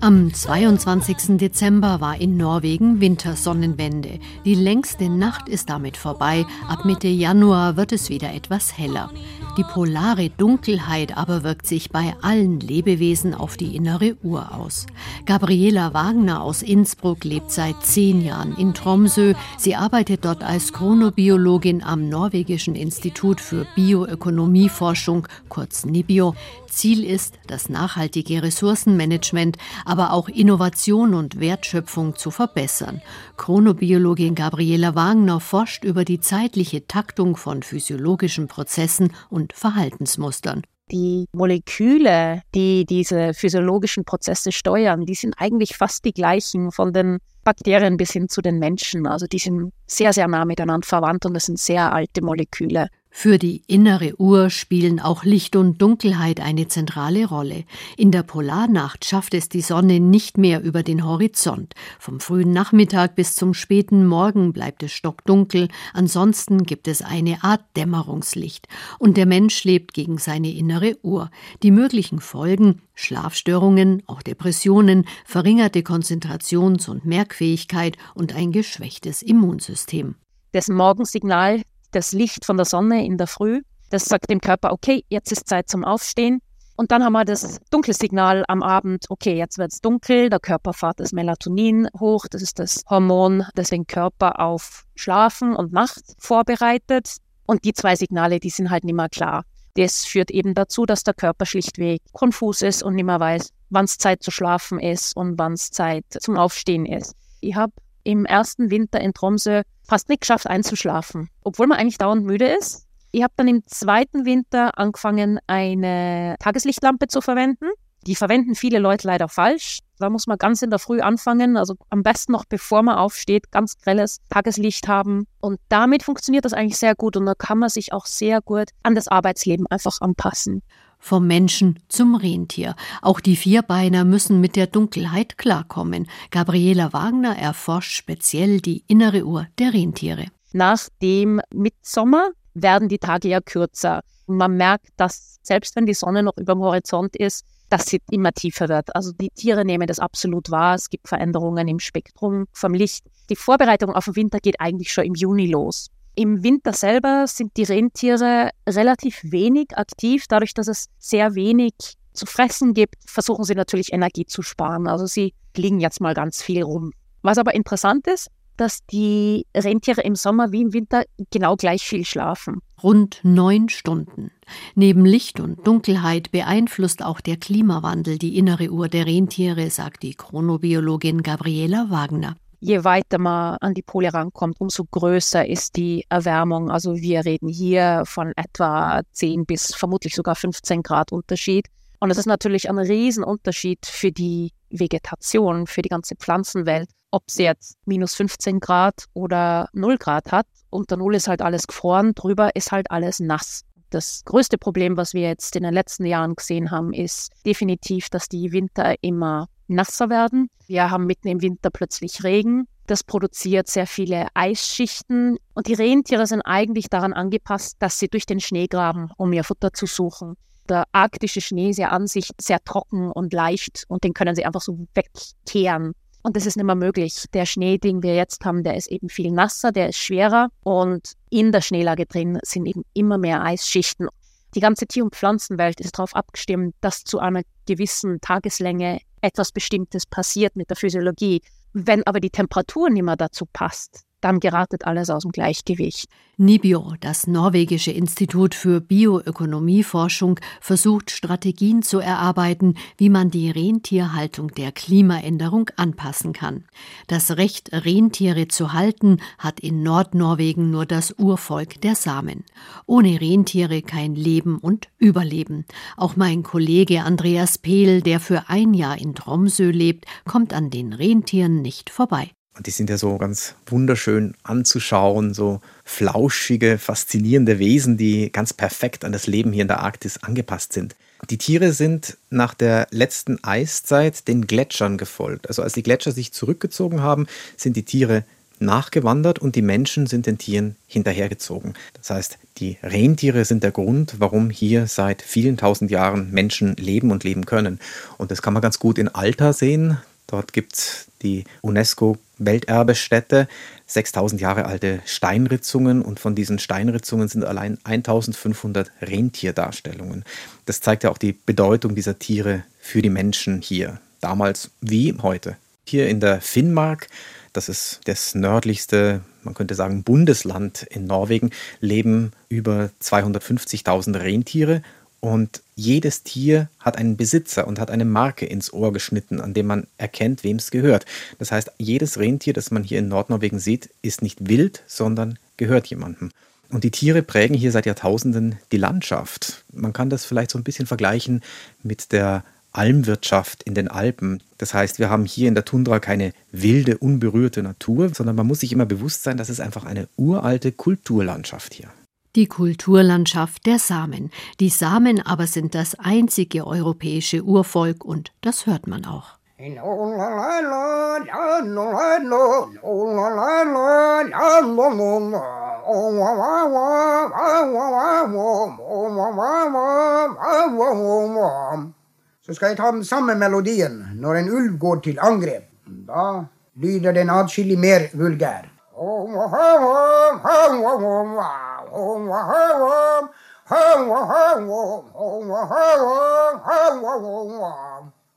Am 0.05 0.31
22. 0.31 1.37
Dezember 1.39 1.99
war 1.99 2.21
in 2.21 2.37
Norwegen 2.37 3.01
Wintersonnenwende. 3.01 4.19
Die 4.45 4.53
längste 4.53 5.09
Nacht 5.09 5.49
ist 5.49 5.71
damit 5.71 5.97
vorbei. 5.97 6.45
Ab 6.67 6.85
Mitte 6.85 7.07
Januar 7.07 7.75
wird 7.75 7.91
es 7.91 8.11
wieder 8.11 8.31
etwas 8.31 8.77
heller. 8.77 9.09
Die 9.57 9.63
polare 9.63 10.29
Dunkelheit 10.29 11.17
aber 11.17 11.41
wirkt 11.41 11.65
sich 11.65 11.89
bei 11.89 12.13
allen 12.21 12.59
Lebewesen 12.59 13.33
auf 13.33 13.57
die 13.57 13.75
innere 13.75 14.15
Uhr 14.21 14.53
aus. 14.53 14.85
Gabriela 15.25 15.95
Wagner 15.95 16.43
aus 16.43 16.61
Innsbruck 16.61 17.23
lebt 17.23 17.51
seit 17.51 17.81
zehn 17.81 18.21
Jahren 18.21 18.55
in 18.57 18.75
Tromsø. 18.75 19.33
Sie 19.57 19.75
arbeitet 19.75 20.23
dort 20.23 20.43
als 20.43 20.71
Chronobiologin 20.71 21.81
am 21.81 22.09
Norwegischen 22.09 22.75
Institut 22.75 23.41
für 23.41 23.65
Bioökonomieforschung, 23.73 25.27
kurz 25.49 25.83
NIBIO. 25.83 26.35
Ziel 26.75 27.03
ist, 27.03 27.39
das 27.47 27.69
nachhaltige 27.69 28.43
Ressourcenmanagement, 28.43 29.57
aber 29.85 30.13
auch 30.13 30.29
Innovation 30.29 31.13
und 31.13 31.39
Wertschöpfung 31.39 32.15
zu 32.15 32.31
verbessern. 32.31 33.01
Chronobiologin 33.37 34.35
Gabriela 34.35 34.93
Wagner 34.93 35.39
forscht 35.39 35.83
über 35.83 36.05
die 36.05 36.19
zeitliche 36.19 36.85
Taktung 36.85 37.37
von 37.37 37.63
physiologischen 37.63 38.47
Prozessen 38.47 39.13
und 39.29 39.53
Verhaltensmustern. 39.53 40.61
Die 40.91 41.25
Moleküle, 41.33 42.43
die 42.53 42.85
diese 42.85 43.33
physiologischen 43.33 44.05
Prozesse 44.05 44.51
steuern, 44.51 45.05
die 45.05 45.15
sind 45.15 45.33
eigentlich 45.39 45.75
fast 45.75 46.05
die 46.05 46.13
gleichen 46.13 46.71
von 46.71 46.93
den 46.93 47.17
Bakterien 47.43 47.97
bis 47.97 48.11
hin 48.11 48.29
zu 48.29 48.41
den 48.41 48.59
Menschen. 48.59 49.07
Also 49.07 49.25
die 49.25 49.39
sind 49.39 49.71
sehr, 49.87 50.13
sehr 50.13 50.27
nah 50.27 50.45
miteinander 50.45 50.85
verwandt 50.85 51.25
und 51.25 51.33
das 51.33 51.45
sind 51.45 51.57
sehr 51.57 51.91
alte 51.91 52.21
Moleküle. 52.21 52.89
Für 53.17 53.39
die 53.39 53.63
innere 53.65 54.19
Uhr 54.19 54.49
spielen 54.49 54.99
auch 54.99 55.23
Licht 55.23 55.55
und 55.55 55.81
Dunkelheit 55.81 56.41
eine 56.41 56.67
zentrale 56.67 57.25
Rolle. 57.25 57.63
In 57.95 58.11
der 58.11 58.23
Polarnacht 58.23 59.05
schafft 59.05 59.33
es 59.33 59.47
die 59.47 59.61
Sonne 59.61 60.01
nicht 60.01 60.37
mehr 60.37 60.61
über 60.61 60.83
den 60.83 61.05
Horizont. 61.05 61.73
Vom 61.97 62.19
frühen 62.19 62.51
Nachmittag 62.51 63.15
bis 63.15 63.33
zum 63.33 63.53
späten 63.53 64.05
Morgen 64.05 64.51
bleibt 64.51 64.83
es 64.83 64.91
stockdunkel, 64.91 65.69
ansonsten 65.93 66.63
gibt 66.65 66.89
es 66.89 67.01
eine 67.01 67.41
Art 67.41 67.63
Dämmerungslicht. 67.77 68.67
Und 68.99 69.15
der 69.15 69.25
Mensch 69.25 69.63
lebt 69.63 69.93
gegen 69.93 70.17
seine 70.17 70.51
innere 70.51 70.97
Uhr. 71.01 71.31
Die 71.63 71.71
möglichen 71.71 72.19
Folgen 72.19 72.81
Schlafstörungen, 72.95 74.03
auch 74.07 74.23
Depressionen, 74.23 75.05
verringerte 75.23 75.79
Konzentrations- 75.79 76.89
und 76.89 77.05
Merkfähigkeit 77.05 77.97
und 78.13 78.35
ein 78.35 78.51
geschwächtes 78.51 79.21
Immunsystem. 79.21 80.15
Das 80.51 80.67
Morgensignal 80.67 81.61
das 81.95 82.11
Licht 82.11 82.45
von 82.45 82.57
der 82.57 82.65
Sonne 82.65 83.05
in 83.05 83.17
der 83.17 83.27
Früh. 83.27 83.61
Das 83.89 84.05
sagt 84.05 84.29
dem 84.29 84.41
Körper, 84.41 84.71
okay, 84.71 85.05
jetzt 85.09 85.31
ist 85.31 85.47
Zeit 85.47 85.69
zum 85.69 85.83
Aufstehen. 85.83 86.41
Und 86.75 86.91
dann 86.91 87.03
haben 87.03 87.13
wir 87.13 87.23
das 87.23 87.59
Dunkelsignal 87.71 88.43
am 88.49 88.61
Abend, 88.61 89.05
okay, 89.09 89.37
jetzt 89.37 89.57
wird 89.57 89.71
es 89.71 89.79
dunkel, 89.79 90.29
der 90.29 90.41
Körper 90.41 90.73
fährt 90.73 90.99
das 90.99 91.13
Melatonin 91.13 91.87
hoch, 91.97 92.25
das 92.29 92.41
ist 92.41 92.59
das 92.59 92.83
Hormon, 92.89 93.45
das 93.55 93.69
den 93.69 93.87
Körper 93.87 94.41
auf 94.41 94.83
Schlafen 94.95 95.55
und 95.55 95.71
Nacht 95.71 96.03
vorbereitet. 96.17 97.15
Und 97.45 97.63
die 97.63 97.73
zwei 97.73 97.95
Signale, 97.95 98.41
die 98.41 98.49
sind 98.49 98.69
halt 98.69 98.83
nicht 98.83 98.95
mehr 98.95 99.07
klar. 99.07 99.45
Das 99.75 100.03
führt 100.03 100.31
eben 100.31 100.53
dazu, 100.53 100.85
dass 100.85 101.03
der 101.03 101.13
Körper 101.13 101.45
schlichtweg 101.45 102.01
konfus 102.11 102.61
ist 102.61 102.83
und 102.83 102.95
nicht 102.95 103.05
mehr 103.05 103.19
weiß, 103.21 103.49
wann 103.69 103.85
es 103.85 103.97
Zeit 103.97 104.21
zu 104.21 104.31
schlafen 104.31 104.79
ist 104.79 105.15
und 105.15 105.37
wann 105.37 105.53
es 105.53 105.71
Zeit 105.71 106.05
zum 106.19 106.37
Aufstehen 106.37 106.85
ist. 106.85 107.13
Ich 107.39 107.55
habe 107.55 107.71
im 108.05 108.25
ersten 108.25 108.71
Winter 108.71 109.01
in 109.01 109.13
Tromsø 109.13 109.63
fast 109.83 110.07
nicht 110.07 110.21
geschafft 110.21 110.47
einzuschlafen, 110.47 111.29
obwohl 111.43 111.67
man 111.67 111.77
eigentlich 111.77 111.97
dauernd 111.97 112.23
müde 112.23 112.47
ist. 112.47 112.87
Ich 113.11 113.23
habe 113.23 113.33
dann 113.35 113.47
im 113.47 113.65
zweiten 113.65 114.25
Winter 114.25 114.77
angefangen, 114.77 115.39
eine 115.47 116.35
Tageslichtlampe 116.39 117.07
zu 117.07 117.21
verwenden. 117.21 117.67
Die 118.07 118.15
verwenden 118.15 118.55
viele 118.55 118.79
Leute 118.79 119.07
leider 119.07 119.27
falsch. 119.27 119.79
Da 119.97 120.09
muss 120.09 120.27
man 120.27 120.37
ganz 120.37 120.61
in 120.61 120.69
der 120.69 120.79
Früh 120.79 120.99
anfangen, 120.99 121.57
also 121.57 121.75
am 121.89 122.03
besten 122.03 122.33
noch 122.33 122.45
bevor 122.45 122.83
man 122.83 122.97
aufsteht, 122.97 123.51
ganz 123.51 123.77
grelles 123.77 124.19
Tageslicht 124.29 124.87
haben. 124.87 125.25
Und 125.39 125.59
damit 125.69 126.03
funktioniert 126.03 126.45
das 126.45 126.53
eigentlich 126.53 126.77
sehr 126.77 126.93
gut 126.93 127.17
und 127.17 127.25
da 127.25 127.33
kann 127.33 127.57
man 127.57 127.69
sich 127.69 127.93
auch 127.93 128.05
sehr 128.05 128.41
gut 128.41 128.71
an 128.83 128.95
das 128.95 129.07
Arbeitsleben 129.07 129.65
einfach 129.67 130.01
anpassen 130.01 130.61
vom 131.05 131.27
Menschen 131.27 131.77
zum 131.87 132.15
Rentier. 132.15 132.75
Auch 133.03 133.19
die 133.19 133.35
Vierbeiner 133.35 134.05
müssen 134.05 134.41
mit 134.41 134.55
der 134.55 134.65
Dunkelheit 134.65 135.37
klarkommen. 135.37 136.07
Gabriela 136.31 136.93
Wagner 136.93 137.37
erforscht 137.37 137.95
speziell 137.95 138.59
die 138.59 138.83
innere 138.87 139.23
Uhr 139.23 139.45
der 139.59 139.71
Rentiere. 139.71 140.25
Nach 140.51 140.89
dem 141.03 141.41
Mitsommer 141.53 142.31
werden 142.55 142.89
die 142.89 142.97
Tage 142.97 143.27
ja 143.27 143.39
kürzer. 143.39 144.01
Man 144.25 144.57
merkt, 144.57 144.87
dass 144.97 145.37
selbst 145.43 145.75
wenn 145.75 145.85
die 145.85 145.93
Sonne 145.93 146.23
noch 146.23 146.37
über 146.37 146.55
dem 146.55 146.61
Horizont 146.61 147.15
ist, 147.15 147.45
dass 147.69 147.85
sie 147.85 148.01
immer 148.09 148.31
tiefer 148.31 148.67
wird. 148.67 148.95
Also 148.95 149.11
die 149.11 149.29
Tiere 149.29 149.63
nehmen 149.63 149.85
das 149.85 149.99
absolut 149.99 150.49
wahr. 150.49 150.73
Es 150.73 150.89
gibt 150.89 151.07
Veränderungen 151.07 151.67
im 151.67 151.79
Spektrum 151.79 152.45
vom 152.51 152.73
Licht. 152.73 153.05
Die 153.29 153.35
Vorbereitung 153.35 153.93
auf 153.93 154.05
den 154.05 154.15
Winter 154.15 154.39
geht 154.39 154.59
eigentlich 154.59 154.91
schon 154.91 155.05
im 155.05 155.13
Juni 155.13 155.45
los. 155.45 155.91
Im 156.15 156.43
Winter 156.43 156.71
selber 156.71 157.25
sind 157.27 157.57
die 157.57 157.63
Rentiere 157.63 158.51
relativ 158.67 159.19
wenig 159.23 159.77
aktiv. 159.77 160.25
Dadurch, 160.29 160.53
dass 160.53 160.67
es 160.67 160.85
sehr 160.97 161.35
wenig 161.35 161.73
zu 162.13 162.25
fressen 162.25 162.73
gibt, 162.73 162.95
versuchen 163.05 163.43
sie 163.43 163.55
natürlich 163.55 163.91
Energie 163.91 164.25
zu 164.25 164.41
sparen. 164.41 164.87
Also 164.87 165.05
sie 165.05 165.33
liegen 165.57 165.81
jetzt 165.81 165.99
mal 165.99 166.13
ganz 166.13 166.41
viel 166.41 166.63
rum. 166.63 166.91
Was 167.21 167.37
aber 167.37 167.53
interessant 167.53 168.07
ist, 168.07 168.29
dass 168.55 168.85
die 168.85 169.45
Rentiere 169.55 170.01
im 170.01 170.15
Sommer 170.15 170.53
wie 170.53 170.61
im 170.61 170.71
Winter 170.71 171.03
genau 171.31 171.57
gleich 171.57 171.83
viel 171.85 172.05
schlafen. 172.05 172.61
Rund 172.81 173.19
neun 173.23 173.67
Stunden. 173.67 174.31
Neben 174.75 175.05
Licht 175.05 175.41
und 175.41 175.67
Dunkelheit 175.67 176.31
beeinflusst 176.31 177.03
auch 177.03 177.19
der 177.19 177.35
Klimawandel 177.35 178.17
die 178.17 178.37
innere 178.37 178.69
Uhr 178.69 178.87
der 178.87 179.05
Rentiere, 179.05 179.69
sagt 179.69 180.03
die 180.03 180.13
Chronobiologin 180.13 181.23
Gabriela 181.23 181.89
Wagner 181.89 182.37
je 182.65 182.83
weiter 182.83 183.19
man 183.19 183.57
an 183.61 183.75
die 183.75 183.83
Pole 183.83 184.11
rankommt, 184.11 184.59
umso 184.59 184.85
größer 184.85 185.47
ist 185.47 185.75
die 185.75 186.03
Erwärmung. 186.09 186.71
Also 186.71 186.95
wir 186.95 187.23
reden 187.23 187.47
hier 187.47 188.03
von 188.05 188.33
etwa 188.35 189.01
10 189.11 189.45
bis 189.45 189.75
vermutlich 189.75 190.15
sogar 190.15 190.35
15 190.35 190.81
Grad 190.81 191.11
Unterschied. 191.11 191.67
Und 191.99 192.09
es 192.09 192.17
ist 192.17 192.25
natürlich 192.25 192.67
ein 192.67 192.79
Riesenunterschied 192.79 193.85
für 193.85 194.11
die 194.11 194.51
Vegetation, 194.71 195.67
für 195.67 195.83
die 195.83 195.89
ganze 195.89 196.15
Pflanzenwelt, 196.15 196.89
ob 197.11 197.29
sie 197.29 197.43
jetzt 197.43 197.77
minus 197.85 198.15
15 198.15 198.59
Grad 198.59 199.05
oder 199.13 199.69
0 199.73 199.97
Grad 199.99 200.31
hat. 200.31 200.47
Unter 200.71 200.97
Null 200.97 201.15
ist 201.15 201.27
halt 201.27 201.43
alles 201.43 201.67
gefroren, 201.67 202.13
drüber 202.15 202.55
ist 202.55 202.71
halt 202.71 202.89
alles 202.89 203.19
nass. 203.19 203.61
Das 203.91 204.23
größte 204.25 204.57
Problem, 204.57 204.97
was 204.97 205.13
wir 205.13 205.21
jetzt 205.21 205.55
in 205.55 205.63
den 205.63 205.73
letzten 205.73 206.05
Jahren 206.05 206.35
gesehen 206.35 206.71
haben, 206.71 206.93
ist 206.93 207.31
definitiv, 207.45 208.09
dass 208.09 208.27
die 208.27 208.51
Winter 208.51 208.95
immer 209.01 209.47
nasser 209.67 210.09
werden. 210.09 210.49
Wir 210.67 210.89
haben 210.89 211.05
mitten 211.05 211.27
im 211.27 211.41
Winter 211.41 211.69
plötzlich 211.69 212.23
Regen. 212.23 212.67
Das 212.87 213.03
produziert 213.03 213.67
sehr 213.67 213.87
viele 213.87 214.27
Eisschichten. 214.33 215.37
Und 215.53 215.67
die 215.67 215.73
Rentiere 215.73 216.27
sind 216.27 216.41
eigentlich 216.41 216.89
daran 216.89 217.13
angepasst, 217.13 217.77
dass 217.79 217.99
sie 217.99 218.07
durch 218.07 218.25
den 218.25 218.39
Schnee 218.39 218.67
graben, 218.67 219.09
um 219.17 219.33
ihr 219.33 219.43
Futter 219.43 219.73
zu 219.73 219.85
suchen. 219.85 220.35
Der 220.69 220.85
arktische 220.91 221.41
Schnee 221.41 221.69
ist 221.69 221.77
ja 221.77 221.89
an 221.89 222.07
sich 222.07 222.29
sehr 222.39 222.63
trocken 222.63 223.11
und 223.11 223.33
leicht 223.33 223.85
und 223.87 224.03
den 224.03 224.13
können 224.13 224.35
sie 224.35 224.45
einfach 224.45 224.61
so 224.61 224.87
wegkehren. 224.95 225.93
Und 226.23 226.35
das 226.35 226.47
ist 226.47 226.57
nicht 226.57 226.65
mehr 226.65 226.73
möglich. 226.73 227.25
Der 227.33 227.45
Schnee, 227.45 227.77
den 227.77 228.01
wir 228.01 228.15
jetzt 228.15 228.43
haben, 228.45 228.63
der 228.63 228.75
ist 228.75 228.87
eben 228.87 229.09
viel 229.09 229.29
nasser, 229.29 229.71
der 229.71 229.89
ist 229.89 229.97
schwerer 229.97 230.49
und 230.63 231.13
in 231.29 231.51
der 231.51 231.61
Schneelage 231.61 232.07
drin 232.07 232.39
sind 232.41 232.65
eben 232.65 232.83
immer 232.93 233.19
mehr 233.19 233.43
Eisschichten. 233.43 234.07
Die 234.55 234.59
ganze 234.59 234.87
Tier- 234.87 235.03
und 235.03 235.13
Pflanzenwelt 235.13 235.79
ist 235.79 235.99
darauf 235.99 236.15
abgestimmt, 236.15 236.73
dass 236.81 237.03
zu 237.03 237.19
einer 237.19 237.41
gewissen 237.67 238.21
Tageslänge 238.21 239.01
etwas 239.25 239.51
Bestimmtes 239.51 240.05
passiert 240.05 240.55
mit 240.55 240.69
der 240.69 240.77
Physiologie. 240.77 241.41
Wenn 241.73 242.03
aber 242.03 242.19
die 242.19 242.29
Temperatur 242.29 242.89
nicht 242.89 243.03
mehr 243.03 243.17
dazu 243.17 243.45
passt, 243.51 244.04
dann 244.25 244.39
geratet 244.39 244.85
alles 244.85 245.11
aus 245.11 245.21
dem 245.21 245.31
Gleichgewicht. 245.31 246.09
NIBIO, 246.37 246.95
das 246.99 247.27
norwegische 247.27 247.91
Institut 247.91 248.55
für 248.55 248.81
Bioökonomieforschung, 248.81 250.39
versucht 250.59 251.11
Strategien 251.11 251.83
zu 251.83 251.99
erarbeiten, 251.99 252.73
wie 252.97 253.09
man 253.09 253.29
die 253.29 253.51
Rentierhaltung 253.51 254.49
der 254.49 254.71
Klimaänderung 254.71 255.69
anpassen 255.77 256.33
kann. 256.33 256.65
Das 257.05 257.37
Recht, 257.37 257.71
Rentiere 257.71 258.47
zu 258.47 258.73
halten, 258.73 259.19
hat 259.37 259.59
in 259.59 259.83
Nordnorwegen 259.83 260.71
nur 260.71 260.87
das 260.87 261.13
Urvolk 261.19 261.79
der 261.81 261.95
Samen. 261.95 262.43
Ohne 262.87 263.21
Rentiere 263.21 263.83
kein 263.83 264.15
Leben 264.15 264.57
und 264.57 264.89
Überleben. 264.97 265.65
Auch 265.97 266.15
mein 266.15 266.41
Kollege 266.41 267.03
Andreas 267.03 267.59
Pehl, 267.59 268.01
der 268.01 268.19
für 268.19 268.49
ein 268.49 268.73
Jahr 268.73 268.97
in 268.97 269.13
Tromsø 269.13 269.69
lebt, 269.69 270.05
kommt 270.25 270.51
an 270.51 270.71
den 270.71 270.93
Rentieren 270.93 271.61
nicht 271.61 271.91
vorbei. 271.91 272.31
Und 272.55 272.67
die 272.67 272.71
sind 272.71 272.89
ja 272.89 272.97
so 272.97 273.17
ganz 273.17 273.55
wunderschön 273.65 274.33
anzuschauen, 274.43 275.33
so 275.33 275.61
flauschige, 275.83 276.77
faszinierende 276.77 277.59
Wesen, 277.59 277.97
die 277.97 278.31
ganz 278.31 278.53
perfekt 278.53 279.03
an 279.03 279.11
das 279.11 279.27
Leben 279.27 279.51
hier 279.51 279.63
in 279.63 279.67
der 279.67 279.81
Arktis 279.81 280.23
angepasst 280.23 280.71
sind. 280.73 280.95
Die 281.29 281.37
Tiere 281.37 281.73
sind 281.73 282.17
nach 282.29 282.53
der 282.53 282.87
letzten 282.91 283.43
Eiszeit 283.43 284.27
den 284.27 284.47
Gletschern 284.47 284.97
gefolgt. 284.97 285.47
Also 285.47 285.63
als 285.63 285.73
die 285.73 285.83
Gletscher 285.83 286.11
sich 286.11 286.31
zurückgezogen 286.33 287.01
haben, 287.01 287.27
sind 287.57 287.75
die 287.75 287.83
Tiere 287.83 288.23
nachgewandert 288.59 289.39
und 289.39 289.55
die 289.55 289.61
Menschen 289.61 290.07
sind 290.07 290.27
den 290.27 290.37
Tieren 290.37 290.75
hinterhergezogen. 290.87 291.73
Das 291.93 292.09
heißt, 292.09 292.37
die 292.57 292.77
Rentiere 292.83 293.43
sind 293.43 293.63
der 293.63 293.71
Grund, 293.71 294.15
warum 294.19 294.49
hier 294.49 294.87
seit 294.87 295.21
vielen 295.21 295.57
tausend 295.57 295.91
Jahren 295.91 296.31
Menschen 296.31 296.75
leben 296.75 297.11
und 297.11 297.23
leben 297.23 297.45
können. 297.45 297.79
Und 298.17 298.31
das 298.31 298.41
kann 298.41 298.53
man 298.53 298.61
ganz 298.61 298.79
gut 298.79 298.97
in 298.97 299.09
Alter 299.09 299.51
sehen. 299.51 299.97
Dort 300.27 300.53
gibt 300.53 300.73
es 300.73 301.07
die 301.25 301.43
UNESCO-Welterbestätte. 301.61 303.47
6000 303.87 304.39
Jahre 304.39 304.65
alte 304.65 305.01
Steinritzungen 305.05 306.01
und 306.01 306.19
von 306.19 306.35
diesen 306.35 306.59
Steinritzungen 306.59 307.27
sind 307.27 307.43
allein 307.43 307.79
1500 307.83 308.91
Rentierdarstellungen. 309.01 310.23
Das 310.65 310.79
zeigt 310.79 311.03
ja 311.03 311.09
auch 311.09 311.17
die 311.17 311.33
Bedeutung 311.33 311.95
dieser 311.95 312.17
Tiere 312.19 312.63
für 312.79 313.01
die 313.01 313.09
Menschen 313.09 313.61
hier, 313.61 313.99
damals 314.21 314.69
wie 314.81 315.13
heute. 315.21 315.57
Hier 315.85 316.07
in 316.07 316.19
der 316.19 316.41
Finnmark, 316.41 317.07
das 317.53 317.69
ist 317.69 318.01
das 318.05 318.35
nördlichste, 318.35 319.21
man 319.43 319.53
könnte 319.53 319.75
sagen, 319.75 320.03
Bundesland 320.03 320.83
in 320.83 321.05
Norwegen, 321.05 321.51
leben 321.79 322.31
über 322.49 322.89
250.000 323.01 324.19
Rentiere 324.19 324.81
und 325.25 325.63
jedes 325.73 326.21
Tier 326.21 326.69
hat 326.77 326.99
einen 326.99 327.17
Besitzer 327.17 327.65
und 327.65 327.79
hat 327.79 327.89
eine 327.89 328.05
Marke 328.05 328.45
ins 328.45 328.71
Ohr 328.71 328.93
geschnitten, 328.93 329.41
an 329.41 329.55
dem 329.55 329.65
man 329.65 329.87
erkennt, 329.97 330.43
wem 330.43 330.57
es 330.57 330.69
gehört. 330.69 331.07
Das 331.39 331.51
heißt, 331.51 331.71
jedes 331.79 332.19
Rentier, 332.19 332.53
das 332.53 332.69
man 332.69 332.83
hier 332.83 332.99
in 332.99 333.07
Nordnorwegen 333.07 333.57
sieht, 333.57 333.89
ist 334.03 334.21
nicht 334.21 334.47
wild, 334.47 334.83
sondern 334.85 335.39
gehört 335.57 335.87
jemandem. 335.87 336.29
Und 336.69 336.83
die 336.83 336.91
Tiere 336.91 337.23
prägen 337.23 337.55
hier 337.55 337.71
seit 337.71 337.87
Jahrtausenden 337.87 338.59
die 338.71 338.77
Landschaft. 338.77 339.63
Man 339.73 339.93
kann 339.93 340.11
das 340.11 340.25
vielleicht 340.25 340.51
so 340.51 340.59
ein 340.59 340.63
bisschen 340.63 340.85
vergleichen 340.85 341.41
mit 341.81 342.11
der 342.11 342.43
Almwirtschaft 342.71 343.63
in 343.63 343.73
den 343.73 343.87
Alpen. 343.87 344.43
Das 344.59 344.75
heißt, 344.75 344.99
wir 344.99 345.09
haben 345.09 345.25
hier 345.25 345.47
in 345.47 345.55
der 345.55 345.65
Tundra 345.65 345.99
keine 345.99 346.33
wilde, 346.51 346.99
unberührte 346.99 347.63
Natur, 347.63 348.13
sondern 348.13 348.35
man 348.35 348.45
muss 348.45 348.59
sich 348.59 348.71
immer 348.71 348.85
bewusst 348.85 349.23
sein, 349.23 349.37
das 349.37 349.49
ist 349.49 349.59
einfach 349.59 349.85
eine 349.85 350.07
uralte 350.17 350.71
Kulturlandschaft 350.71 351.73
hier 351.73 351.89
die 352.35 352.47
Kulturlandschaft 352.47 353.65
der 353.65 353.79
Samen. 353.79 354.29
Die 354.59 354.69
Samen 354.69 355.25
aber 355.25 355.47
sind 355.47 355.73
das 355.73 355.95
einzige 355.95 356.67
europäische 356.67 357.43
Urvolk 357.43 358.05
und 358.05 358.31
das 358.41 358.65
hört 358.65 358.87
man 358.87 359.05
auch. 359.05 359.37
Så 359.57 359.63
skal 372.53 372.67
jeg 372.67 372.77
ta 372.77 372.91
den 372.91 373.03
samme 373.03 373.35
melodien 373.35 374.05
når 374.15 374.35
en 374.35 374.49
ulv 374.49 374.79
går 374.79 374.95
til 374.95 375.17
angrep. 375.21 375.63
Da 376.07 376.43
lyder 376.75 377.11
den 377.11 377.29
atskillig 377.29 377.79
mer 377.79 377.99
vulgær. 378.13 378.74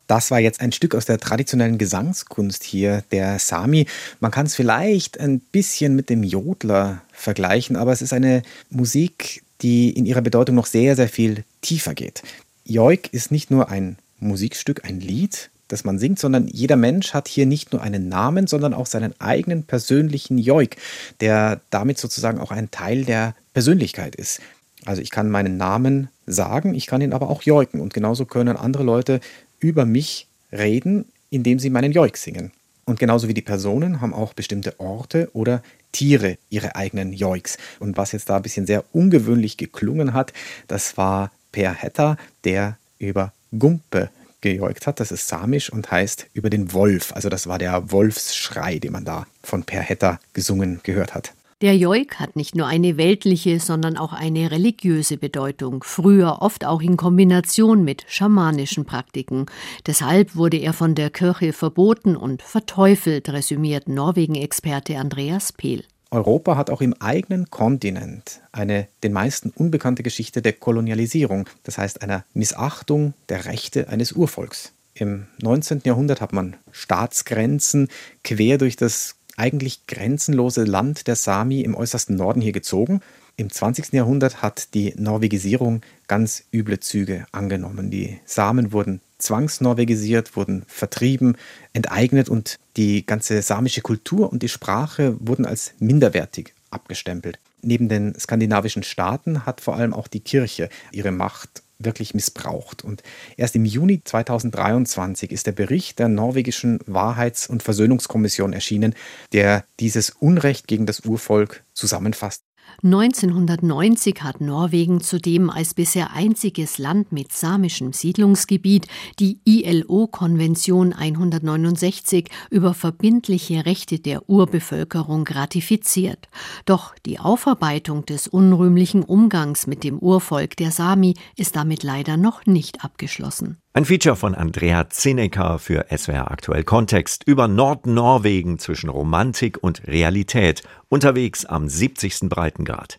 Das 0.08 0.30
war 0.30 0.40
jetzt 0.40 0.60
ein 0.62 0.72
Stück 0.72 0.94
aus 0.94 1.04
der 1.04 1.18
traditionellen 1.18 1.76
Gesangskunst 1.76 2.64
hier, 2.64 3.04
der 3.12 3.38
Sami. 3.38 3.86
Man 4.20 4.30
kann 4.30 4.46
es 4.46 4.54
vielleicht 4.54 5.20
ein 5.20 5.40
bisschen 5.40 5.94
mit 5.94 6.08
dem 6.08 6.22
Jodler 6.22 7.02
vergleichen, 7.12 7.76
aber 7.76 7.92
es 7.92 8.00
ist 8.00 8.14
eine 8.14 8.42
Musik, 8.70 9.42
die 9.60 9.90
in 9.90 10.06
ihrer 10.06 10.22
Bedeutung 10.22 10.54
noch 10.54 10.66
sehr, 10.66 10.96
sehr 10.96 11.08
viel 11.08 11.44
tiefer 11.60 11.94
geht. 11.94 12.22
Joik 12.64 13.12
ist 13.12 13.30
nicht 13.30 13.50
nur 13.50 13.68
ein 13.68 13.98
Musikstück, 14.18 14.84
ein 14.84 15.00
Lied, 15.00 15.50
das 15.68 15.84
man 15.84 15.98
singt, 15.98 16.18
sondern 16.18 16.48
jeder 16.48 16.76
Mensch 16.76 17.14
hat 17.14 17.28
hier 17.28 17.46
nicht 17.46 17.72
nur 17.72 17.82
einen 17.82 18.08
Namen, 18.08 18.46
sondern 18.46 18.75
auch 18.75 18.87
seinen 18.87 19.18
eigenen 19.20 19.64
persönlichen 19.64 20.38
Joik, 20.38 20.76
der 21.20 21.60
damit 21.70 21.98
sozusagen 21.98 22.40
auch 22.40 22.50
ein 22.50 22.70
Teil 22.70 23.04
der 23.04 23.34
Persönlichkeit 23.52 24.16
ist. 24.16 24.40
Also 24.84 25.02
ich 25.02 25.10
kann 25.10 25.30
meinen 25.30 25.56
Namen 25.56 26.08
sagen, 26.26 26.75
ich 26.75 26.87
kann 26.87 27.02
ihn 27.02 27.12
aber 27.12 27.28
auch 27.30 27.42
joiken 27.42 27.80
und 27.80 27.92
genauso 27.92 28.25
können 28.25 28.56
andere 28.56 28.82
Leute 28.82 29.20
über 29.60 29.84
mich 29.84 30.26
reden, 30.52 31.04
indem 31.30 31.58
sie 31.58 31.70
meinen 31.70 31.92
Joik 31.92 32.16
singen. 32.16 32.52
Und 32.84 32.98
genauso 32.98 33.28
wie 33.28 33.34
die 33.34 33.42
Personen 33.42 34.00
haben 34.00 34.14
auch 34.14 34.32
bestimmte 34.32 34.80
Orte 34.80 35.28
oder 35.34 35.62
Tiere 35.92 36.38
ihre 36.48 36.75
eigenen 36.75 37.12
Joiks. 37.12 37.58
Und 37.80 37.98
was 37.98 38.12
jetzt 38.12 38.30
da 38.30 38.37
ein 38.37 38.42
bisschen 38.42 38.66
sehr 38.66 38.82
ungewöhnlich 38.92 39.58
geklungen 39.58 40.14
hat, 40.14 40.32
das 40.68 40.96
war 40.96 41.30
Per 41.52 41.75
Hetta, 41.75 42.16
der 42.45 42.78
über 42.99 43.32
Gumpe 43.58 44.10
gejoikt 44.40 44.86
hat. 44.86 45.00
Das 45.00 45.12
ist 45.12 45.28
samisch 45.28 45.70
und 45.72 45.90
heißt 45.90 46.26
über 46.32 46.50
den 46.50 46.72
Wolf. 46.72 47.12
Also 47.14 47.28
das 47.28 47.46
war 47.46 47.58
der 47.58 47.90
Wolfsschrei, 47.90 48.78
den 48.78 48.92
man 48.92 49.04
da 49.04 49.26
von 49.42 49.64
Per 49.64 49.80
Hetta 49.80 50.20
gesungen 50.32 50.80
gehört 50.82 51.14
hat. 51.14 51.32
Der 51.60 51.76
Joik 51.76 52.20
hat 52.20 52.36
nicht 52.36 52.54
nur 52.54 52.68
eine 52.68 52.96
weltliche, 52.98 53.58
sondern 53.58 53.96
auch 53.96 54.12
eine 54.12 54.52
religiöse 54.52 55.16
Bedeutung, 55.16 55.82
früher 55.82 56.40
oft 56.40 56.64
auch 56.64 56.80
in 56.80 56.96
Kombination 56.96 57.82
mit 57.82 58.04
schamanischen 58.06 58.84
Praktiken. 58.84 59.46
Deshalb 59.84 60.36
wurde 60.36 60.58
er 60.58 60.72
von 60.72 60.94
der 60.94 61.10
Kirche 61.10 61.52
verboten 61.52 62.14
und 62.14 62.42
verteufelt, 62.42 63.28
resümiert 63.30 63.88
Norwegen-Experte 63.88 64.98
Andreas 64.98 65.52
Pehl. 65.52 65.82
Europa 66.10 66.56
hat 66.56 66.71
auch 66.71 66.80
im 66.80 66.94
eigenen 66.94 67.50
Kontinent 67.50 68.40
eine 68.50 68.88
den 69.02 69.12
meisten 69.12 69.50
unbekannte 69.50 70.02
Geschichte 70.02 70.40
der 70.40 70.54
Kolonialisierung, 70.54 71.49
das 71.64 71.76
heißt 71.76 72.02
einer 72.02 72.25
Missachtung 72.32 73.12
der 73.28 73.44
Rechte 73.44 73.88
eines 73.88 74.12
Urvolks. 74.12 74.73
Im 74.94 75.26
19. 75.42 75.82
Jahrhundert 75.84 76.21
hat 76.21 76.32
man 76.32 76.56
Staatsgrenzen 76.73 77.88
quer 78.25 78.58
durch 78.58 78.76
das 78.76 79.16
eigentlich 79.36 79.86
grenzenlose 79.86 80.64
Land 80.64 81.06
der 81.06 81.14
Sami 81.14 81.60
im 81.60 81.75
äußersten 81.75 82.16
Norden 82.16 82.40
hier 82.40 82.52
gezogen. 82.52 83.00
Im 83.36 83.50
20. 83.50 83.92
Jahrhundert 83.92 84.42
hat 84.42 84.75
die 84.75 84.94
Norwegisierung 84.97 85.82
ganz 86.08 86.44
üble 86.52 86.80
Züge 86.80 87.26
angenommen. 87.30 87.90
Die 87.90 88.18
Samen 88.25 88.73
wurden 88.73 89.00
zwangsnorwegisiert, 89.19 90.37
wurden 90.37 90.65
vertrieben, 90.67 91.37
enteignet 91.73 92.28
und 92.28 92.59
die 92.76 93.04
ganze 93.04 93.43
samische 93.43 93.81
Kultur 93.81 94.33
und 94.33 94.43
die 94.43 94.49
Sprache 94.49 95.17
wurden 95.21 95.45
als 95.45 95.73
minderwertig 95.78 96.54
abgestempelt. 96.71 97.39
Neben 97.61 97.89
den 97.89 98.15
skandinavischen 98.19 98.83
Staaten 98.83 99.45
hat 99.45 99.61
vor 99.61 99.76
allem 99.76 99.93
auch 99.93 100.09
die 100.09 100.21
Kirche 100.21 100.69
ihre 100.93 101.11
Macht 101.11 101.63
wirklich 101.78 102.15
missbraucht. 102.15 102.85
Und 102.85 103.02
erst 103.37 103.57
im 103.57 103.65
Juni 103.65 104.02
2023 104.02 105.31
ist 105.31 105.47
der 105.47 105.52
Bericht 105.52 105.99
der 105.99 106.09
norwegischen 106.09 106.81
Wahrheits- 106.87 107.49
und 107.49 107.63
Versöhnungskommission 107.63 108.52
erschienen, 108.52 108.95
der 109.33 109.65
dieses 109.81 110.11
Unrecht 110.11 110.67
gegen 110.67 110.87
das 110.87 111.00
Urvolk 111.00 111.63
zusammenfasst. 111.75 112.43
1990 112.83 114.23
hat 114.23 114.41
Norwegen 114.41 115.00
zudem 115.00 115.50
als 115.50 115.75
bisher 115.75 116.13
einziges 116.13 116.78
Land 116.78 117.13
mit 117.13 117.33
samischem 117.33 117.93
Siedlungsgebiet 117.93 118.87
die 119.19 119.41
ILO-Konvention 119.45 120.93
169 120.93 122.28
über 122.50 122.75
verbindliche 122.75 123.67
Rechte 123.67 123.99
der 123.99 124.28
Urbevölkerung 124.28 125.26
ratifiziert. 125.26 126.28
Doch 126.65 126.95
die 127.04 127.19
Aufarbeitung 127.19 128.07
des 128.07 128.28
unrühmlichen 128.28 129.02
Umgangs 129.02 129.67
mit 129.67 129.85
dem 129.85 129.99
Urvolk 129.99 130.57
der 130.57 130.71
Sami 130.71 131.15
ist 131.37 131.57
damit 131.57 131.83
leider 131.83 132.17
noch 132.17 132.47
nicht 132.47 132.85
abgeschlossen. 132.85 133.59
Ein 133.78 133.84
Feature 133.84 134.17
von 134.17 134.34
Andrea 134.34 134.91
Zinecker 134.91 135.60
für 135.60 135.86
SWR 135.97 136.32
Aktuell 136.32 136.64
Kontext 136.64 137.23
über 137.23 137.47
Nordnorwegen 137.47 138.58
zwischen 138.58 138.91
Romantik 138.91 139.62
und 139.62 139.86
Realität, 139.86 140.64
unterwegs 140.88 141.45
am 141.45 141.69
70. 141.69 142.28
Breitengrad. 142.28 142.99